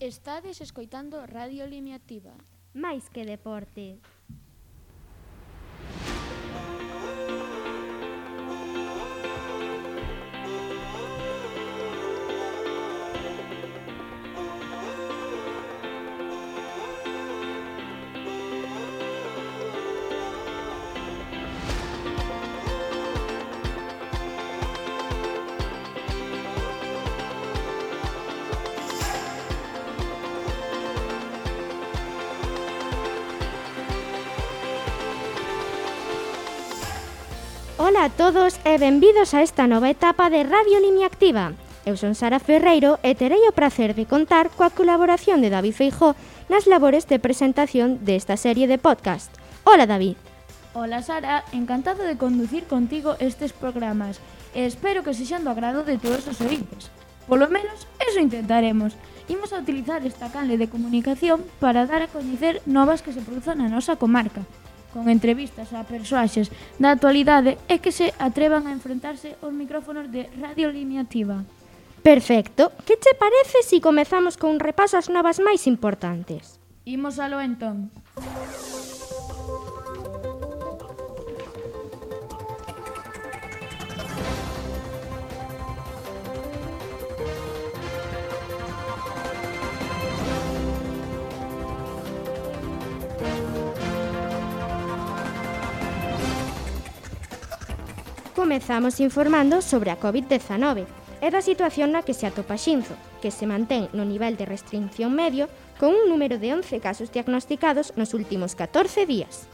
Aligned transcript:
Estades 0.00 0.60
escoitando 0.60 1.26
Radio 1.26 1.66
Limiativa. 1.66 2.30
Máis 2.70 3.10
que 3.10 3.26
deporte. 3.26 3.98
Ola 37.98 38.06
a 38.06 38.10
todos 38.10 38.60
e 38.62 38.78
benvidos 38.78 39.34
a 39.34 39.42
esta 39.42 39.66
nova 39.66 39.90
etapa 39.90 40.30
de 40.30 40.46
Radio 40.46 40.78
Limia 40.78 41.10
Activa. 41.10 41.58
Eu 41.82 41.98
son 41.98 42.14
Sara 42.14 42.38
Ferreiro 42.38 42.94
e 43.02 43.18
terei 43.18 43.42
o 43.50 43.56
placer 43.58 43.90
de 43.90 44.06
contar 44.06 44.54
coa 44.54 44.70
colaboración 44.70 45.42
de 45.42 45.50
David 45.50 45.74
Feijó 45.74 46.14
nas 46.46 46.70
labores 46.70 47.10
de 47.10 47.18
presentación 47.18 47.98
desta 48.06 48.38
serie 48.38 48.70
de 48.70 48.78
podcast. 48.78 49.34
Ola, 49.66 49.90
David. 49.90 50.14
Ola, 50.78 51.02
Sara. 51.02 51.42
Encantado 51.50 52.06
de 52.06 52.14
conducir 52.14 52.70
contigo 52.70 53.18
estes 53.18 53.50
programas 53.50 54.22
e 54.54 54.62
espero 54.62 55.02
que 55.02 55.10
sexan 55.10 55.42
do 55.42 55.50
agrado 55.50 55.82
de 55.82 55.98
todos 55.98 56.22
os 56.30 56.38
ointes. 56.38 56.94
Polo 57.26 57.50
menos, 57.50 57.90
eso 57.98 58.22
intentaremos. 58.22 58.94
Imos 59.26 59.50
a 59.50 59.58
utilizar 59.58 60.06
esta 60.06 60.30
canle 60.30 60.54
de 60.54 60.70
comunicación 60.70 61.42
para 61.58 61.82
dar 61.90 62.06
a 62.06 62.12
coñecer 62.14 62.62
novas 62.62 63.02
que 63.02 63.10
se 63.10 63.26
produzan 63.26 63.58
na 63.58 63.66
nosa 63.66 63.98
comarca 63.98 64.46
con 64.92 65.08
entrevistas 65.08 65.72
a 65.72 65.84
persoaxes 65.84 66.48
da 66.80 66.94
actualidade 66.94 67.60
e 67.68 67.78
que 67.78 67.92
se 67.92 68.14
atrevan 68.18 68.66
a 68.66 68.74
enfrentarse 68.74 69.36
aos 69.40 69.52
micrófonos 69.52 70.08
de 70.08 70.28
Radio 70.40 70.72
Lineativa. 70.72 71.44
Perfecto. 72.02 72.72
Que 72.86 72.96
che 72.96 73.12
parece 73.18 73.62
se 73.62 73.76
si 73.76 73.80
comezamos 73.80 74.36
con 74.36 74.56
un 74.56 74.60
repaso 74.60 74.96
ás 74.96 75.12
novas 75.12 75.42
máis 75.44 75.68
importantes? 75.68 76.56
Imos 76.88 77.20
alo 77.20 77.42
entón. 77.44 77.92
Comezamos 98.38 99.00
informando 99.00 99.60
sobre 99.62 99.90
a 99.90 99.98
COVID-19 99.98 100.86
e 101.18 101.26
da 101.26 101.42
situación 101.42 101.90
na 101.90 102.06
que 102.06 102.14
se 102.14 102.22
atopa 102.22 102.54
Xinzo, 102.54 102.94
que 103.18 103.34
se 103.34 103.50
mantén 103.50 103.90
no 103.90 104.06
nivel 104.06 104.38
de 104.38 104.46
restricción 104.46 105.10
medio 105.10 105.50
con 105.74 105.90
un 105.90 106.06
número 106.06 106.38
de 106.38 106.54
11 106.54 106.78
casos 106.78 107.10
diagnosticados 107.10 107.98
nos 107.98 108.14
últimos 108.14 108.54
14 108.54 109.10
días. 109.10 109.50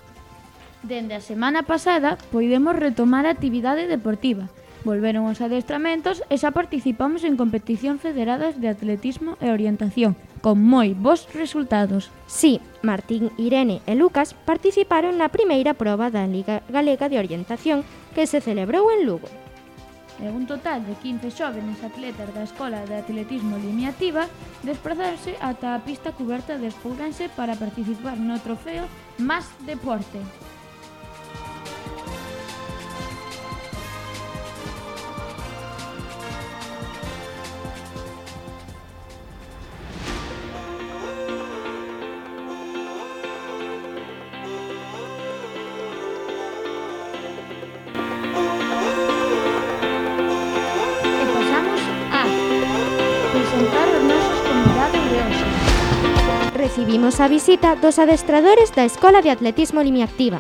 Dende 0.84 1.16
a 1.16 1.24
semana 1.24 1.64
pasada 1.64 2.20
poidemos 2.28 2.76
retomar 2.76 3.24
a 3.24 3.32
actividade 3.32 3.88
deportiva, 3.88 4.52
volveron 4.84 5.24
os 5.32 5.40
adestramentos 5.40 6.20
e 6.28 6.36
xa 6.36 6.52
participamos 6.52 7.24
en 7.24 7.40
competición 7.40 7.96
federadas 7.96 8.60
de 8.60 8.68
atletismo 8.68 9.40
e 9.40 9.48
orientación, 9.48 10.12
con 10.44 10.60
moi 10.60 10.92
bons 10.92 11.24
resultados. 11.32 12.12
Sí, 12.28 12.60
Martín, 12.84 13.32
Irene 13.40 13.80
e 13.88 13.96
Lucas 13.96 14.36
participaron 14.36 15.16
na 15.16 15.32
primeira 15.32 15.72
proba 15.72 16.12
da 16.12 16.28
Liga 16.28 16.60
Galega 16.68 17.08
de 17.08 17.16
Orientación 17.16 17.80
que 18.14 18.26
se 18.26 18.40
celebrou 18.40 18.90
en 18.90 19.06
Lugo. 19.06 19.28
E 20.22 20.30
un 20.30 20.46
total 20.46 20.86
de 20.86 20.94
15 20.94 21.34
xóvenes 21.34 21.82
atletas 21.82 22.30
da 22.30 22.46
Escola 22.46 22.86
de 22.86 23.02
Atletismo 23.02 23.58
Limiativa 23.58 24.30
desplazarse 24.62 25.34
ata 25.42 25.74
a 25.74 25.82
pista 25.82 26.14
coberta 26.14 26.54
de 26.54 26.70
Fulgense 26.70 27.26
para 27.34 27.58
participar 27.58 28.14
no 28.14 28.38
trofeo 28.38 28.86
Más 29.18 29.50
Deporte. 29.66 30.22
Recibimos 56.94 57.18
a 57.18 57.26
visita 57.26 57.74
dos 57.74 57.98
adestradores 57.98 58.70
da 58.70 58.84
Escola 58.84 59.20
de 59.20 59.28
Atletismo 59.28 59.82
Limiactiva. 59.82 60.38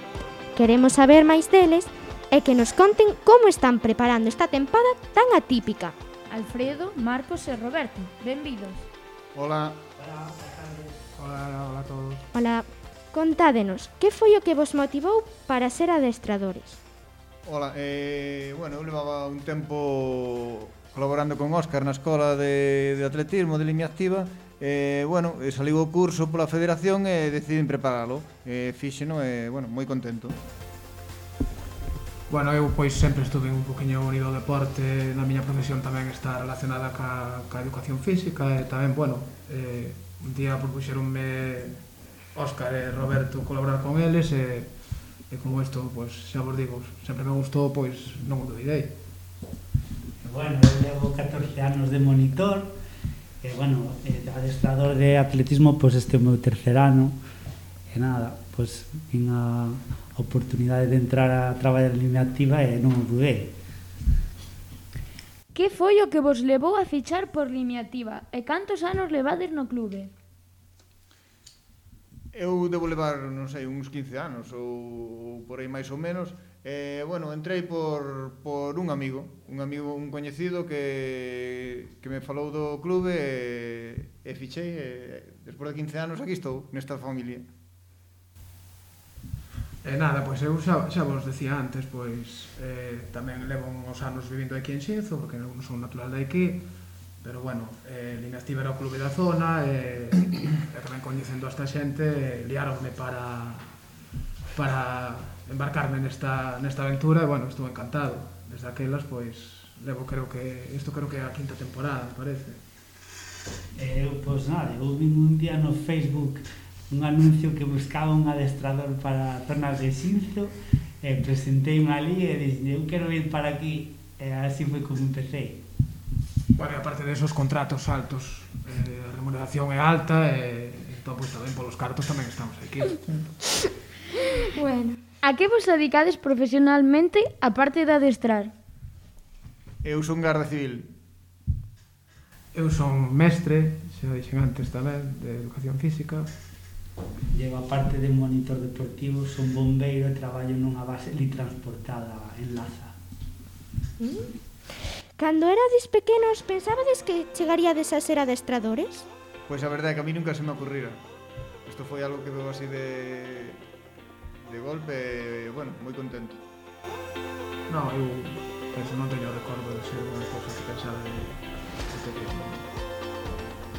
Queremos 0.54 0.94
saber 0.94 1.26
máis 1.26 1.50
deles 1.50 1.82
e 2.30 2.46
que 2.46 2.54
nos 2.54 2.70
conten 2.70 3.10
como 3.26 3.50
están 3.50 3.82
preparando 3.82 4.30
esta 4.30 4.46
tempada 4.46 4.86
tan 5.18 5.26
atípica. 5.34 5.90
Alfredo, 6.30 6.94
Marcos 6.94 7.50
e 7.50 7.58
Roberto, 7.58 7.98
benvidos. 8.22 8.70
Hola. 9.34 9.74
Hola, 11.18 11.42
hola, 11.42 11.58
hola 11.74 11.80
a 11.82 11.86
todos. 11.90 12.14
Hola. 12.38 12.62
Contádenos, 13.10 13.90
que 13.98 14.14
foi 14.14 14.38
o 14.38 14.44
que 14.46 14.54
vos 14.54 14.78
motivou 14.78 15.26
para 15.50 15.74
ser 15.74 15.90
adestradores? 15.90 16.78
Hola, 17.50 17.74
eh, 17.74 18.54
bueno, 18.54 18.78
eu 18.78 18.86
levaba 18.86 19.26
un 19.26 19.42
tempo 19.42 20.70
colaborando 20.94 21.36
con 21.36 21.50
Óscar 21.52 21.82
na 21.82 21.92
Escola 21.92 22.38
de, 22.38 22.94
de 22.96 23.04
Atletismo 23.04 23.58
de 23.58 23.66
Línea 23.66 23.90
Activa 23.90 24.24
eh, 24.60 25.04
bueno, 25.06 25.34
saliu 25.52 25.76
o 25.76 25.90
curso 25.92 26.30
pola 26.30 26.46
federación 26.48 27.04
e 27.04 27.28
deciden 27.28 27.68
preparalo. 27.68 28.22
Eh, 28.46 28.72
fixeno 28.72 29.20
e, 29.20 29.52
bueno, 29.52 29.68
moi 29.68 29.84
contento. 29.84 30.32
Bueno, 32.32 32.48
eu 32.56 32.72
pois 32.72 32.96
sempre 32.96 33.22
estuve 33.22 33.52
un 33.52 33.60
poquinho 33.68 34.00
unido 34.00 34.30
ao 34.30 34.34
deporte, 34.34 34.80
na 35.12 35.28
miña 35.28 35.44
profesión 35.44 35.84
tamén 35.84 36.08
está 36.08 36.40
relacionada 36.40 36.90
ca, 36.96 37.44
ca 37.52 37.60
educación 37.60 38.00
física 38.00 38.56
e 38.56 38.64
tamén, 38.64 38.96
bueno, 38.96 39.20
eh, 39.52 39.92
un 40.24 40.32
día 40.32 40.56
propuxeronme 40.56 41.68
Óscar 42.34 42.72
e 42.72 42.90
Roberto 42.90 43.44
colaborar 43.44 43.84
con 43.84 44.00
eles 44.00 44.32
e, 44.32 44.64
e 45.30 45.34
como 45.44 45.60
isto, 45.60 45.92
pois, 45.92 46.10
xa 46.10 46.40
vos 46.40 46.56
digo, 46.56 46.80
sempre 47.04 47.26
me 47.26 47.36
gustou, 47.36 47.68
pois 47.68 48.16
non 48.24 48.42
o 48.42 48.48
duvidei 48.48 49.03
bueno, 50.34 50.58
eu 50.58 50.74
levo 50.82 51.14
14 51.14 51.60
anos 51.62 51.94
de 51.94 52.02
monitor, 52.02 52.66
e, 53.38 53.54
bueno, 53.54 53.94
eh, 54.02 54.26
adestrador 54.34 54.98
de 54.98 55.14
atletismo, 55.16 55.78
pois 55.78 55.94
este 55.94 56.16
é 56.16 56.18
o 56.18 56.26
meu 56.26 56.42
tercer 56.42 56.74
ano, 56.74 57.14
e 57.94 58.02
nada, 58.02 58.34
pois 58.50 58.82
pues, 58.90 59.14
vin 59.14 59.30
a 59.30 59.70
oportunidade 60.18 60.90
de 60.90 60.98
entrar 60.98 61.30
a 61.30 61.54
traballar 61.54 61.94
en 61.94 62.10
línea 62.10 62.26
activa 62.26 62.66
e 62.66 62.82
non 62.82 62.90
o 62.90 63.06
dudei. 63.06 63.54
Que 65.54 65.70
foi 65.70 66.02
o 66.02 66.10
que 66.10 66.18
vos 66.18 66.42
levou 66.42 66.74
a 66.74 66.82
fichar 66.82 67.30
por 67.30 67.46
Limiativa? 67.46 68.26
e 68.34 68.42
cantos 68.42 68.82
anos 68.82 69.14
levades 69.14 69.54
no 69.54 69.70
clube? 69.70 70.10
Eu 72.34 72.66
debo 72.66 72.90
levar, 72.90 73.22
non 73.30 73.46
sei, 73.46 73.70
uns 73.70 73.86
15 73.86 74.18
anos 74.18 74.50
ou, 74.50 74.66
ou 74.66 75.46
por 75.46 75.62
aí 75.62 75.70
máis 75.70 75.86
ou 75.94 75.98
menos, 75.98 76.34
Eh, 76.66 77.04
bueno, 77.06 77.30
entrei 77.34 77.60
por, 77.60 78.40
por 78.42 78.78
un 78.78 78.88
amigo, 78.88 79.28
un 79.48 79.60
amigo, 79.60 79.92
un 79.94 80.10
coñecido 80.10 80.64
que, 80.64 82.00
que 82.00 82.08
me 82.08 82.24
falou 82.24 82.48
do 82.48 82.80
clube 82.80 83.12
e, 83.12 84.24
e 84.24 84.32
fichei, 84.32 84.72
e, 84.72 85.44
despois 85.44 85.76
de 85.76 85.84
15 85.84 86.00
anos 86.00 86.24
aquí 86.24 86.32
estou, 86.32 86.64
nesta 86.72 86.96
familia. 86.96 87.44
E 89.84 89.92
nada, 90.00 90.24
pois 90.24 90.40
eu 90.40 90.56
xa, 90.56 90.88
xa 90.88 91.04
vos 91.04 91.28
decía 91.28 91.52
antes, 91.52 91.84
pois 91.84 92.48
eh, 92.64 93.12
tamén 93.12 93.44
levo 93.44 93.68
uns 93.68 94.00
anos 94.00 94.24
vivindo 94.32 94.56
aquí 94.56 94.72
en 94.72 94.80
Xinzo, 94.80 95.20
porque 95.20 95.36
non 95.36 95.60
son 95.60 95.84
natural 95.84 96.16
de 96.16 96.24
aquí, 96.24 96.64
pero 97.20 97.44
bueno, 97.44 97.68
eh, 97.92 98.16
Linastiva 98.24 98.64
era 98.64 98.72
o 98.72 98.80
clube 98.80 98.96
da 98.96 99.12
zona, 99.12 99.68
e, 99.68 100.08
e 100.08 100.80
tamén 100.80 101.04
coñecendo 101.04 101.44
a 101.44 101.52
esta 101.52 101.68
xente, 101.68 102.48
liáronme 102.48 102.88
para 102.96 103.52
para 104.56 105.33
embarcarme 105.50 106.00
nesta, 106.00 106.58
nesta 106.60 106.84
aventura 106.84 107.22
e, 107.22 107.26
bueno, 107.26 107.48
estou 107.48 107.68
encantado. 107.68 108.16
Desde 108.48 108.68
aquelas, 108.68 109.04
pois, 109.04 109.64
levo, 109.84 110.06
creo 110.06 110.28
que, 110.28 110.70
isto 110.72 110.92
creo 110.92 111.08
que 111.08 111.16
é 111.16 111.24
a 111.24 111.32
quinta 111.32 111.54
temporada, 111.54 112.08
me 112.08 112.14
parece. 112.16 112.50
Eh, 113.78 114.06
eu, 114.06 114.20
pois 114.24 114.48
nada, 114.48 114.72
eu 114.74 114.96
vi 114.96 115.04
un 115.04 115.36
día 115.36 115.56
no 115.58 115.72
Facebook 115.72 116.40
un 116.92 117.04
anuncio 117.04 117.54
que 117.54 117.64
buscaba 117.64 118.12
un 118.12 118.28
adestrador 118.28 118.92
para 119.02 119.40
zonas 119.46 119.80
de 119.80 119.90
cinzo 119.90 120.48
e 121.02 121.20
eh, 121.20 121.80
unha 121.80 122.00
ali 122.00 122.24
e 122.24 122.34
dixen, 122.40 122.66
eu 122.70 122.82
quero 122.88 123.08
vir 123.08 123.28
para 123.28 123.52
aquí 123.52 123.92
e 124.16 124.32
así 124.32 124.64
foi 124.64 124.80
como 124.80 125.00
empecé. 125.00 125.60
Bueno, 126.56 126.78
aparte 126.78 127.04
de 127.04 127.12
esos 127.12 127.32
contratos 127.32 127.88
altos, 127.88 128.46
eh, 128.68 129.04
a 129.04 129.10
remuneración 129.12 129.68
é 129.74 129.80
alta 129.80 130.28
e 130.28 130.72
eh, 130.72 130.96
entón, 130.96 131.18
pois, 131.18 131.28
tamén 131.34 131.52
polos 131.52 131.76
cartos 131.76 132.08
tamén 132.08 132.24
estamos 132.28 132.56
aquí. 132.62 132.80
bueno. 134.64 134.96
A 135.24 135.36
que 135.40 135.48
vos 135.48 135.64
dedicades 135.64 136.20
profesionalmente 136.20 137.16
a 137.40 137.56
parte 137.56 137.88
de 137.88 137.96
adestrar? 137.96 138.52
Eu 139.80 140.04
son 140.04 140.20
garda 140.20 140.44
civil. 140.44 140.84
Eu 142.52 142.68
son 142.68 143.08
mestre, 143.08 143.72
xa 143.96 144.12
dixen 144.12 144.44
antes 144.44 144.68
tamén, 144.68 145.16
de 145.24 145.40
educación 145.40 145.80
física. 145.80 146.28
Llevo 147.40 147.56
a 147.56 147.64
parte 147.64 147.96
de 147.96 148.12
monitor 148.12 148.60
deportivo, 148.60 149.24
son 149.24 149.56
bombeiro 149.56 150.12
e 150.12 150.16
traballo 150.20 150.52
nunha 150.52 150.84
base 150.84 151.08
litransportada 151.16 152.20
en 152.36 152.52
Laza. 152.52 152.92
Mm. 154.04 154.28
Cando 155.16 155.48
erades 155.48 155.88
pequenos, 155.88 156.44
pensabades 156.44 157.00
que 157.00 157.32
chegaríades 157.32 157.96
a 157.96 158.04
ser 158.04 158.20
adestradores? 158.20 159.08
Pois 159.48 159.64
a 159.64 159.72
verdade 159.72 159.92
é 159.92 159.94
que 159.96 160.04
a 160.04 160.06
mí 160.06 160.12
nunca 160.12 160.36
se 160.36 160.44
me 160.44 160.52
ocurrira. 160.52 160.92
Isto 161.64 161.88
foi 161.88 162.04
algo 162.04 162.20
que 162.20 162.28
veo 162.28 162.52
así 162.52 162.68
de 162.68 162.84
de 164.50 164.58
golpe, 164.60 165.50
bueno, 165.54 165.72
moi 165.80 165.92
contento. 165.92 166.34
No, 167.72 167.88
eu 167.94 168.06
penso 168.74 168.92
non 168.98 169.08
teño 169.08 169.30
recordo 169.32 169.68
de 169.72 169.82
ser 169.86 170.02
unha 170.04 170.28
cosa 170.28 170.48
que 170.52 170.62
pensaba 170.68 170.98
de, 171.00 171.14
de 171.14 171.98
pequeno. 172.04 172.44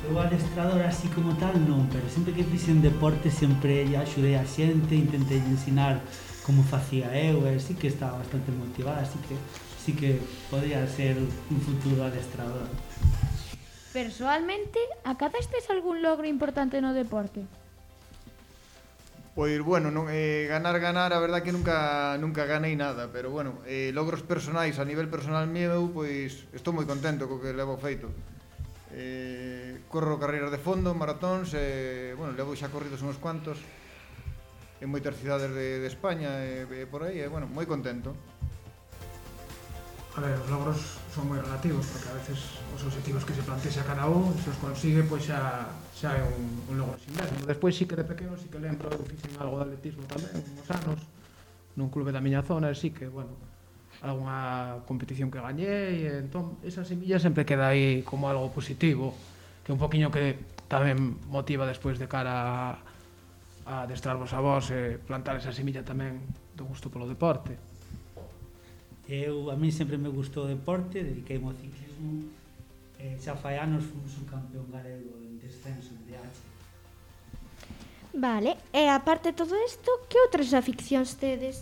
Eu 0.06 0.22
adestrador 0.22 0.82
así 0.86 1.10
como 1.10 1.34
tal 1.42 1.58
non, 1.66 1.90
pero 1.90 2.06
sempre 2.10 2.34
que 2.34 2.46
fixen 2.46 2.82
deporte 2.82 3.34
sempre 3.34 3.86
axudei 3.98 4.38
a 4.38 4.46
xente, 4.46 4.94
intentei 4.94 5.42
ensinar 5.42 6.02
como 6.46 6.62
facía 6.62 7.10
eu, 7.18 7.42
e 7.50 7.58
sí 7.58 7.74
que 7.74 7.90
estaba 7.90 8.22
bastante 8.22 8.54
motivada, 8.54 9.02
así 9.02 9.18
que 9.26 9.36
sí 9.82 9.94
que 9.98 10.22
podría 10.50 10.86
ser 10.86 11.18
un 11.18 11.60
futuro 11.62 12.06
adestrador. 12.06 12.70
Persoalmente, 13.94 14.78
acadaste 15.04 15.58
algún 15.70 16.04
logro 16.04 16.28
importante 16.28 16.82
no 16.82 16.94
deporte? 16.94 17.48
Pois, 19.36 19.60
bueno, 19.60 19.92
non, 19.92 20.08
eh, 20.08 20.48
ganar, 20.48 20.80
ganar, 20.80 21.12
a 21.12 21.20
verdad 21.20 21.44
que 21.44 21.52
nunca 21.52 22.16
nunca 22.24 22.48
ganei 22.48 22.80
nada, 22.80 23.12
pero, 23.12 23.36
bueno, 23.36 23.60
eh, 23.68 23.92
logros 23.92 24.24
personais, 24.24 24.80
a 24.80 24.88
nivel 24.88 25.12
personal 25.12 25.44
meu, 25.44 25.92
pois, 25.92 26.48
estou 26.56 26.72
moi 26.72 26.88
contento 26.88 27.28
co 27.28 27.44
que 27.44 27.52
levo 27.52 27.76
feito. 27.76 28.08
Eh, 28.96 29.84
corro 29.92 30.16
carreiras 30.16 30.56
de 30.56 30.62
fondo, 30.64 30.96
maratóns, 30.96 31.52
eh, 31.52 32.16
bueno, 32.16 32.32
levo 32.32 32.56
xa 32.56 32.72
corridos 32.72 33.04
uns 33.04 33.20
cuantos 33.20 33.60
en 34.80 34.88
moitas 34.88 35.20
cidades 35.20 35.52
de, 35.52 35.84
de 35.84 35.88
España 35.92 36.40
e 36.40 36.64
eh, 36.72 36.88
por 36.88 37.04
aí, 37.04 37.20
e, 37.20 37.28
eh, 37.28 37.30
bueno, 37.30 37.52
moi 37.52 37.68
contento. 37.68 38.16
A 40.16 40.24
ver, 40.24 40.40
os 40.40 40.48
logros 40.48 40.80
son 41.16 41.32
moi 41.32 41.40
relativos, 41.40 41.88
porque 41.96 42.12
a 42.12 42.16
veces 42.20 42.60
os 42.76 42.84
objetivos 42.84 43.24
que 43.24 43.32
se 43.32 43.40
plantexa 43.40 43.88
cada 43.88 44.04
un, 44.12 44.36
se 44.36 44.52
os 44.52 44.60
consigue, 44.60 45.00
pois 45.08 45.24
xa, 45.24 45.72
xa 45.96 46.12
é 46.12 46.24
un, 46.28 46.60
un 46.68 46.76
logro 46.76 47.00
sinverso. 47.00 47.40
Despois 47.48 47.72
sí 47.72 47.88
que 47.88 47.96
de 47.96 48.04
pequeno, 48.04 48.36
sí 48.36 48.52
que 48.52 48.60
lembro, 48.60 48.92
fixen 49.08 49.32
algo 49.40 49.64
de 49.64 49.72
atletismo 49.72 50.04
tamén, 50.12 50.36
uns 50.36 50.70
anos, 50.76 51.00
nun 51.80 51.88
clube 51.88 52.12
da 52.12 52.20
miña 52.20 52.44
zona, 52.44 52.68
así 52.68 52.92
que, 52.92 53.08
bueno, 53.08 53.32
algunha 54.04 54.84
competición 54.84 55.32
que 55.32 55.40
gañei, 55.40 56.04
e 56.04 56.20
entón, 56.20 56.60
esa 56.68 56.84
semilla 56.84 57.16
sempre 57.16 57.48
queda 57.48 57.72
aí 57.72 58.04
como 58.04 58.28
algo 58.28 58.52
positivo, 58.52 59.16
que 59.64 59.72
un 59.72 59.80
poquinho 59.80 60.12
que 60.12 60.36
tamén 60.68 61.00
motiva 61.32 61.64
despois 61.64 61.96
de 61.96 62.12
cara 62.12 62.36
a, 62.36 62.60
a 63.64 63.74
adestrarvos 63.88 64.36
a 64.36 64.44
vos 64.44 64.68
e 64.68 65.00
plantar 65.00 65.40
esa 65.40 65.56
semilla 65.56 65.80
tamén 65.80 66.20
do 66.60 66.68
gusto 66.68 66.92
polo 66.92 67.08
deporte. 67.08 67.75
Eu, 69.08 69.52
a 69.52 69.56
mí 69.56 69.72
sempre 69.72 69.98
me 69.98 70.10
gustou 70.10 70.46
o 70.46 70.48
deporte, 70.48 71.04
dediqueime 71.04 71.46
ao 71.46 71.54
ciclismo, 71.54 72.26
eh, 72.98 73.18
xa 73.22 73.38
fai 73.38 73.62
anos 73.62 73.86
fomos 73.86 74.18
un 74.18 74.26
campeón 74.26 74.66
galego 74.74 75.22
en 75.22 75.38
descenso 75.38 75.94
de 76.10 76.18
H. 76.18 76.26
Vale, 78.18 78.58
e 78.74 78.90
aparte 78.90 79.30
de 79.30 79.38
todo 79.38 79.54
isto, 79.62 79.92
que 80.10 80.18
outras 80.26 80.50
aficións 80.58 81.14
tedes? 81.22 81.62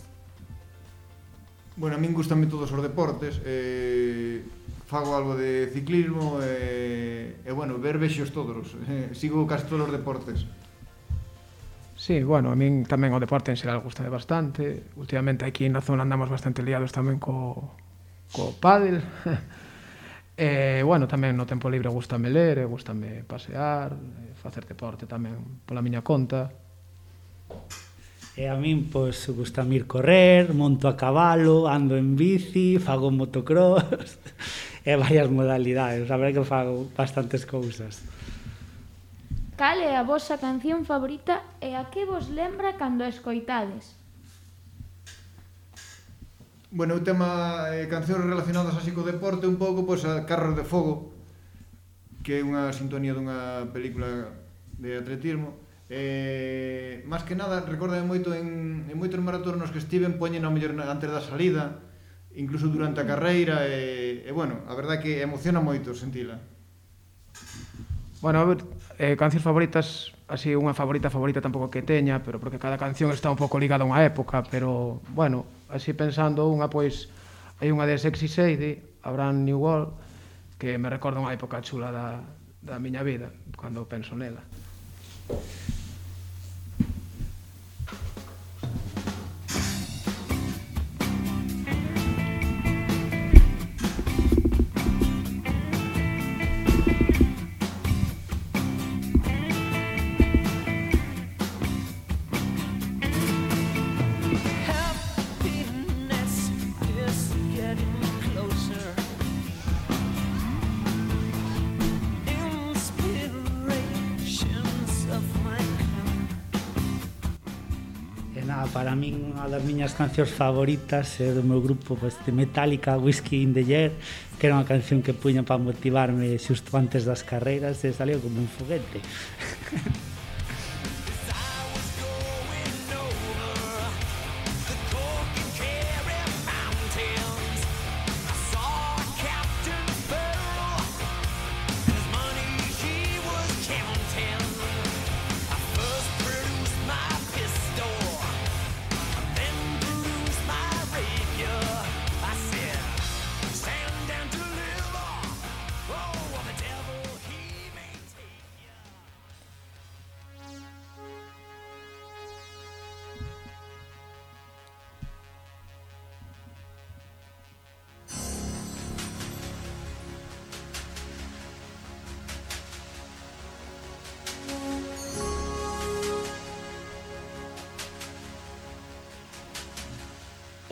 Bueno, 1.76 1.96
a 1.96 2.00
min 2.00 2.16
gustanme 2.16 2.48
todos 2.48 2.72
os 2.72 2.80
deportes, 2.80 3.36
eh, 3.44 4.40
fago 4.86 5.12
algo 5.12 5.36
de 5.36 5.68
ciclismo, 5.68 6.40
e, 6.40 7.42
eh, 7.44 7.50
eh, 7.50 7.52
bueno, 7.52 7.76
ver 7.76 7.98
vexos 8.00 8.32
todos, 8.32 8.72
eh, 8.88 9.12
sigo 9.12 9.44
casi 9.44 9.68
todos 9.68 9.84
os 9.84 9.92
deportes. 9.92 10.48
Sí, 12.04 12.22
bueno, 12.22 12.52
a 12.52 12.54
min 12.54 12.84
tamén 12.84 13.16
o 13.16 13.18
deporte 13.24 13.48
en 13.48 13.56
xeral 13.56 13.80
gusta 13.80 14.04
bastante. 14.12 14.92
Últimamente 15.00 15.48
aquí 15.48 15.64
na 15.72 15.80
zona 15.80 16.04
andamos 16.04 16.28
bastante 16.28 16.60
liados 16.60 16.92
tamén 16.92 17.16
co, 17.16 17.80
co 18.28 18.52
pádel. 18.60 19.00
e, 20.36 20.44
eh, 20.44 20.80
bueno, 20.84 21.08
tamén 21.08 21.32
no 21.32 21.48
tempo 21.48 21.72
libre 21.72 21.88
gustame 21.88 22.28
ler, 22.28 22.60
e 22.60 22.68
gustame 22.68 23.24
pasear, 23.24 23.96
eh, 23.96 24.36
facer 24.36 24.68
deporte 24.68 25.08
tamén 25.08 25.64
pola 25.64 25.80
miña 25.80 26.04
conta. 26.04 26.52
E 28.36 28.52
a 28.52 28.56
min, 28.60 28.92
pois, 28.92 29.24
gusta 29.32 29.64
ir 29.72 29.88
correr, 29.88 30.52
monto 30.52 30.92
a 30.92 31.00
cabalo, 31.00 31.72
ando 31.72 31.96
en 31.96 32.20
bici, 32.20 32.76
fago 32.76 33.08
motocross... 33.08 34.20
e 34.84 34.92
varias 35.00 35.32
modalidades, 35.32 36.12
a 36.12 36.20
ver 36.20 36.36
que 36.36 36.44
fago 36.44 36.84
bastantes 36.92 37.48
cousas. 37.48 38.04
Cal 39.54 39.78
é 39.78 39.94
a 39.94 40.02
vosa 40.02 40.34
canción 40.42 40.82
favorita 40.82 41.46
e 41.62 41.78
a 41.78 41.86
que 41.86 42.02
vos 42.02 42.26
lembra 42.26 42.74
cando 42.74 43.06
a 43.06 43.12
escoitades? 43.14 43.94
Bueno, 46.74 46.98
o 46.98 47.06
tema 47.06 47.70
eh, 47.70 47.86
cancións 47.86 48.26
relacionadas 48.26 48.74
así 48.74 48.90
co 48.90 49.06
deporte 49.06 49.46
un 49.46 49.54
pouco, 49.54 49.86
pois 49.86 50.02
a 50.02 50.26
Carros 50.26 50.58
de 50.58 50.66
Fogo, 50.66 51.14
que 52.26 52.42
é 52.42 52.42
unha 52.42 52.74
sintonía 52.74 53.14
dunha 53.14 53.70
película 53.70 54.34
de 54.74 54.98
atletismo. 54.98 55.54
Eh, 55.86 57.06
máis 57.06 57.22
que 57.22 57.38
nada, 57.38 57.62
recorda 57.62 58.02
moito 58.02 58.34
en, 58.34 58.90
en 58.90 58.96
moitos 58.98 59.22
maratonos 59.22 59.70
que 59.70 59.78
estiven 59.78 60.18
poñen 60.18 60.42
ao 60.42 60.50
mellor 60.50 60.74
antes 60.82 61.06
da 61.06 61.22
salida, 61.22 61.78
incluso 62.34 62.74
durante 62.74 62.98
a 62.98 63.06
carreira, 63.06 63.70
e, 63.70 64.26
e 64.26 64.30
bueno, 64.34 64.66
a 64.66 64.74
verdade 64.74 64.98
que 64.98 65.22
emociona 65.22 65.62
moito 65.62 65.94
sentila. 65.94 66.42
Bueno, 68.18 68.42
a 68.42 68.50
ver, 68.50 68.66
Eh, 68.96 69.18
cancións 69.18 69.42
favoritas, 69.42 70.14
así 70.30 70.54
unha 70.54 70.70
favorita 70.70 71.10
favorita 71.10 71.42
tampouco 71.42 71.66
que 71.66 71.82
teña, 71.82 72.22
pero 72.22 72.38
porque 72.38 72.62
cada 72.62 72.78
canción 72.78 73.10
está 73.10 73.26
un 73.26 73.34
pouco 73.34 73.58
ligada 73.58 73.82
a 73.82 73.90
unha 73.90 74.06
época, 74.06 74.46
pero 74.46 75.02
bueno, 75.10 75.50
así 75.66 75.90
pensando 75.98 76.46
unha 76.46 76.70
pois 76.70 77.10
hai 77.58 77.74
unha 77.74 77.90
de 77.90 77.98
Sexy 77.98 78.30
Sadie, 78.30 79.02
Abraham 79.02 79.50
World, 79.50 79.90
que 80.62 80.78
me 80.78 80.86
recorda 80.86 81.18
unha 81.18 81.34
época 81.34 81.58
chula 81.58 81.90
da, 81.90 82.22
da 82.62 82.78
miña 82.78 83.02
vida, 83.02 83.34
cando 83.58 83.82
penso 83.90 84.14
nela. 84.14 84.46
para 118.74 118.98
min 118.98 119.30
unha 119.30 119.46
das 119.46 119.62
miñas 119.62 119.94
cancións 119.94 120.34
favoritas 120.34 121.22
é 121.22 121.30
do 121.30 121.46
meu 121.46 121.62
grupo 121.62 121.94
pues, 121.94 122.18
de 122.26 122.34
Metallica, 122.34 122.98
Whiskey 122.98 123.46
in 123.46 123.54
the 123.54 123.62
Year, 123.62 123.94
que 124.34 124.50
era 124.50 124.58
unha 124.58 124.66
canción 124.66 124.98
que 124.98 125.14
puña 125.14 125.46
para 125.46 125.62
motivarme 125.62 126.34
xusto 126.42 126.74
antes 126.74 127.06
das 127.06 127.22
carreiras 127.22 127.86
e 127.86 127.94
salió 127.94 128.18
como 128.18 128.42
un 128.42 128.50
foguete. 128.50 128.98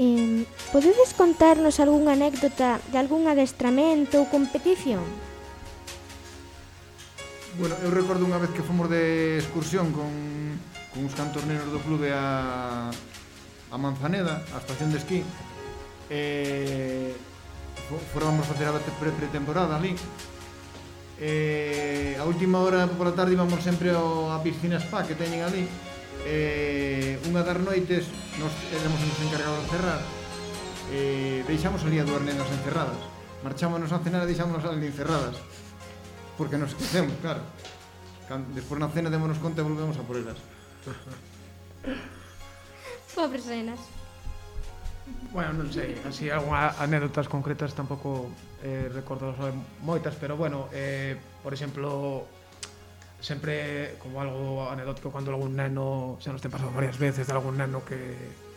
Eh, 0.03 0.43
podedes 0.75 1.15
contarnos 1.15 1.79
algunha 1.79 2.19
anécdota 2.19 2.83
de 2.91 2.99
algún 2.99 3.31
adestramento 3.31 4.19
ou 4.19 4.27
competición? 4.27 4.99
Bueno, 7.55 7.79
eu 7.87 7.95
recordo 7.95 8.27
unha 8.27 8.43
vez 8.43 8.51
que 8.51 8.67
fomos 8.67 8.91
de 8.91 9.39
excursión 9.39 9.95
con, 9.95 10.11
con 10.91 11.07
uns 11.07 11.15
cantorneros 11.15 11.71
do 11.71 11.79
clube 11.87 12.11
a, 12.11 12.91
a 13.71 13.77
Manzaneda, 13.79 14.43
a 14.51 14.59
estación 14.59 14.91
de 14.91 14.99
esquí. 14.99 15.23
Eh, 16.11 17.15
forábamos 18.11 18.43
facer 18.51 18.67
a 18.67 18.75
pre 18.75 19.15
pretemporada 19.15 19.79
ali. 19.79 19.95
Eh, 21.23 22.19
a 22.19 22.27
última 22.27 22.59
hora 22.59 22.91
pola 22.91 23.15
tarde 23.15 23.39
íbamos 23.39 23.63
sempre 23.63 23.95
ao, 23.95 24.35
a 24.35 24.43
piscina 24.43 24.83
spa 24.83 25.07
que 25.07 25.15
teñen 25.15 25.47
ali 25.47 25.63
eh, 26.25 27.19
unha 27.29 27.43
das 27.43 27.59
noites 27.61 28.09
nos 28.39 28.53
éramos 28.71 29.01
nos 29.01 29.19
encargados 29.25 29.61
de 29.65 29.69
cerrar 29.73 30.03
eh, 30.93 31.45
deixamos 31.49 31.83
ali 31.85 31.99
a 31.99 32.05
dúas 32.05 32.23
nenas 32.23 32.49
encerradas. 32.53 33.01
Marchámonos 33.43 33.91
a 33.91 33.99
cenar 34.05 34.23
e 34.23 34.31
deixámonos 34.31 34.63
ali 34.69 34.87
encerradas. 34.87 35.41
Porque 36.37 36.61
nos 36.61 36.77
esquecemos, 36.77 37.17
claro. 37.25 37.41
Despois 38.55 38.81
na 38.81 38.89
cena 38.93 39.11
démonos 39.11 39.41
conta 39.41 39.61
e 39.61 39.67
volvemos 39.67 39.97
a 39.97 40.05
por 40.05 40.17
elas. 40.21 40.39
Pobres 43.17 43.49
nenas 43.49 43.81
Bueno, 45.35 45.65
non 45.65 45.69
sei, 45.69 45.99
así 46.07 46.31
algunha 46.31 46.79
anécdotas 46.79 47.27
concretas 47.27 47.75
tampouco 47.75 48.31
eh, 48.63 48.87
recordo 48.93 49.35
moitas, 49.83 50.15
pero 50.15 50.39
bueno, 50.39 50.71
eh, 50.71 51.19
por 51.43 51.51
exemplo, 51.53 52.25
sempre 53.23 53.95
como 54.03 54.21
algo 54.21 54.69
anecdótico 54.69 55.15
cando 55.15 55.31
algún 55.31 55.55
neno, 55.55 56.19
xa 56.19 56.35
nos 56.35 56.43
ten 56.43 56.51
pasado 56.51 56.75
varias 56.75 56.99
veces 56.99 57.25
de 57.25 57.33
algún 57.33 57.57
neno 57.57 57.87
que 57.87 58.51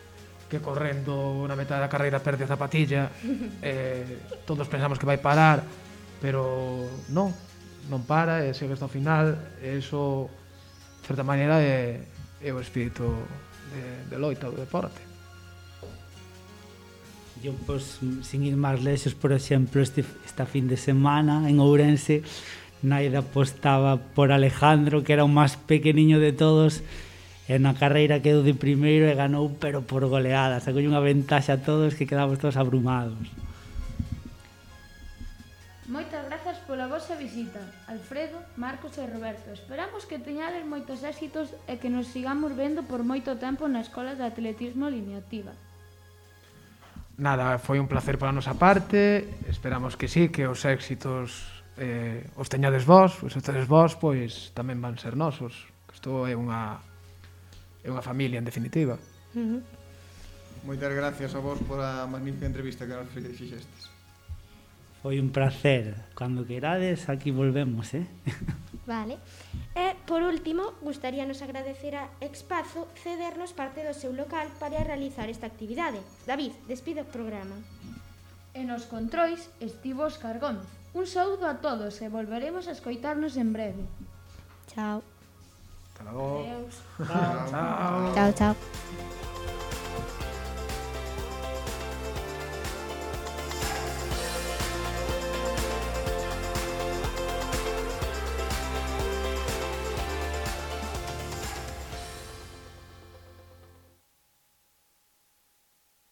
que 0.46 0.62
correndo 0.62 1.42
na 1.50 1.58
metade 1.58 1.82
da 1.82 1.90
carreira 1.90 2.22
perde 2.22 2.46
a 2.46 2.50
zapatilla, 2.50 3.10
eh, 3.62 4.06
todos 4.46 4.70
pensamos 4.70 4.98
que 4.98 5.06
vai 5.06 5.18
parar, 5.18 5.66
pero 6.22 6.86
non, 7.10 7.34
non 7.90 8.06
para, 8.06 8.46
e 8.46 8.54
segue 8.54 8.78
hasta 8.78 8.86
o 8.86 8.92
final, 8.92 9.34
e 9.58 9.78
iso, 9.78 10.30
de 11.02 11.04
certa 11.06 11.26
maneira, 11.26 11.58
é, 11.58 11.98
é 12.38 12.50
o 12.54 12.62
espírito 12.62 13.10
de, 13.74 14.06
de 14.06 14.16
loita 14.18 14.46
do 14.46 14.54
deporte. 14.54 15.02
Yo, 17.42 17.52
pues, 17.66 18.00
sin 18.22 18.46
ir 18.46 18.56
máis 18.56 18.80
lexos, 18.80 19.12
por 19.18 19.34
exemplo, 19.34 19.82
este, 19.82 20.06
esta 20.24 20.46
fin 20.46 20.70
de 20.70 20.78
semana 20.78 21.50
en 21.50 21.58
Ourense, 21.58 22.22
Naida 22.82 23.24
apostaba 23.24 23.96
por 23.96 24.32
Alejandro, 24.32 25.04
que 25.04 25.16
era 25.16 25.24
o 25.24 25.30
máis 25.30 25.56
pequeniño 25.56 26.20
de 26.20 26.36
todos, 26.36 26.84
e 27.48 27.56
na 27.62 27.78
carreira 27.78 28.18
quedou 28.20 28.42
de 28.42 28.52
primeiro 28.52 29.06
e 29.06 29.14
ganou, 29.14 29.54
pero 29.56 29.86
por 29.86 30.04
goleada. 30.04 30.58
Sacou 30.58 30.82
unha 30.82 31.00
ventaxa 31.00 31.56
a 31.56 31.62
todos 31.62 31.94
que 31.94 32.04
quedamos 32.04 32.36
todos 32.42 32.58
abrumados. 32.58 33.22
Moitas 35.86 36.26
grazas 36.26 36.58
pola 36.66 36.90
vosa 36.90 37.14
visita, 37.14 37.62
Alfredo, 37.86 38.42
Marcos 38.58 38.98
e 38.98 39.06
Roberto. 39.06 39.54
Esperamos 39.54 40.02
que 40.02 40.18
teñades 40.18 40.66
moitos 40.66 41.06
éxitos 41.06 41.54
e 41.70 41.78
que 41.78 41.86
nos 41.86 42.10
sigamos 42.10 42.58
vendo 42.58 42.82
por 42.82 43.06
moito 43.06 43.38
tempo 43.38 43.70
na 43.70 43.86
Escola 43.86 44.18
de 44.18 44.26
Atletismo 44.26 44.90
Limiativa. 44.90 45.54
Nada, 47.16 47.62
foi 47.62 47.78
un 47.78 47.88
placer 47.88 48.18
para 48.18 48.34
a 48.34 48.36
nosa 48.36 48.58
parte. 48.58 49.30
Esperamos 49.46 49.94
que 49.94 50.10
sí, 50.10 50.28
que 50.28 50.50
os 50.50 50.66
éxitos 50.66 51.55
eh, 51.76 52.24
os 52.36 52.48
teñades 52.48 52.84
vós, 52.84 53.16
pois 53.20 53.32
os 53.36 53.44
tedes 53.44 53.68
vós, 53.68 53.96
pois 53.96 54.50
tamén 54.56 54.80
van 54.80 54.96
ser 54.96 55.16
nosos. 55.16 55.68
Isto 55.92 56.24
é 56.28 56.36
unha 56.36 56.80
é 57.84 57.88
unha 57.92 58.02
familia 58.02 58.40
en 58.40 58.46
definitiva. 58.48 58.98
Uh 59.36 59.60
-huh. 59.60 59.60
Moitas 60.66 60.90
gracias 60.90 61.30
a 61.36 61.40
vós 61.40 61.62
por 61.62 61.78
a 61.78 62.08
magnífica 62.10 62.50
entrevista 62.50 62.88
que 62.88 62.96
nos 62.96 63.08
fixestes. 63.12 63.96
Foi 65.06 65.22
un 65.22 65.30
placer. 65.30 65.94
Cando 66.18 66.42
querades, 66.42 67.06
aquí 67.06 67.30
volvemos, 67.30 67.94
eh? 67.94 68.10
Vale. 68.90 69.18
E, 69.74 69.94
por 70.06 70.22
último, 70.22 70.74
gustaríanos 70.82 71.42
agradecer 71.42 71.94
a 71.94 72.10
Expazo 72.18 72.90
cedernos 72.98 73.54
parte 73.54 73.86
do 73.86 73.94
seu 73.94 74.10
local 74.10 74.50
para 74.58 74.82
realizar 74.82 75.30
esta 75.30 75.46
actividade. 75.46 76.02
David, 76.26 76.54
despide 76.66 77.06
o 77.06 77.10
programa. 77.10 77.54
En 78.54 78.74
os 78.74 78.90
controis 78.90 79.46
estivo 79.62 80.02
Óscar 80.02 80.42
Gómez. 80.42 80.66
Un 80.96 81.06
saúdo 81.06 81.44
a 81.44 81.60
todos 81.60 82.00
e 82.00 82.08
volveremos 82.08 82.64
a 82.68 82.72
escoitarnos 82.72 83.36
en 83.36 83.52
breve. 83.52 83.84
Chao. 84.72 85.04
Hasta 85.92 86.08
logo. 86.08 86.40
Adeus. 86.40 86.76
Chao, 86.96 87.44
chao. 87.52 88.14
Chao, 88.16 88.32
chao. 88.32 89.15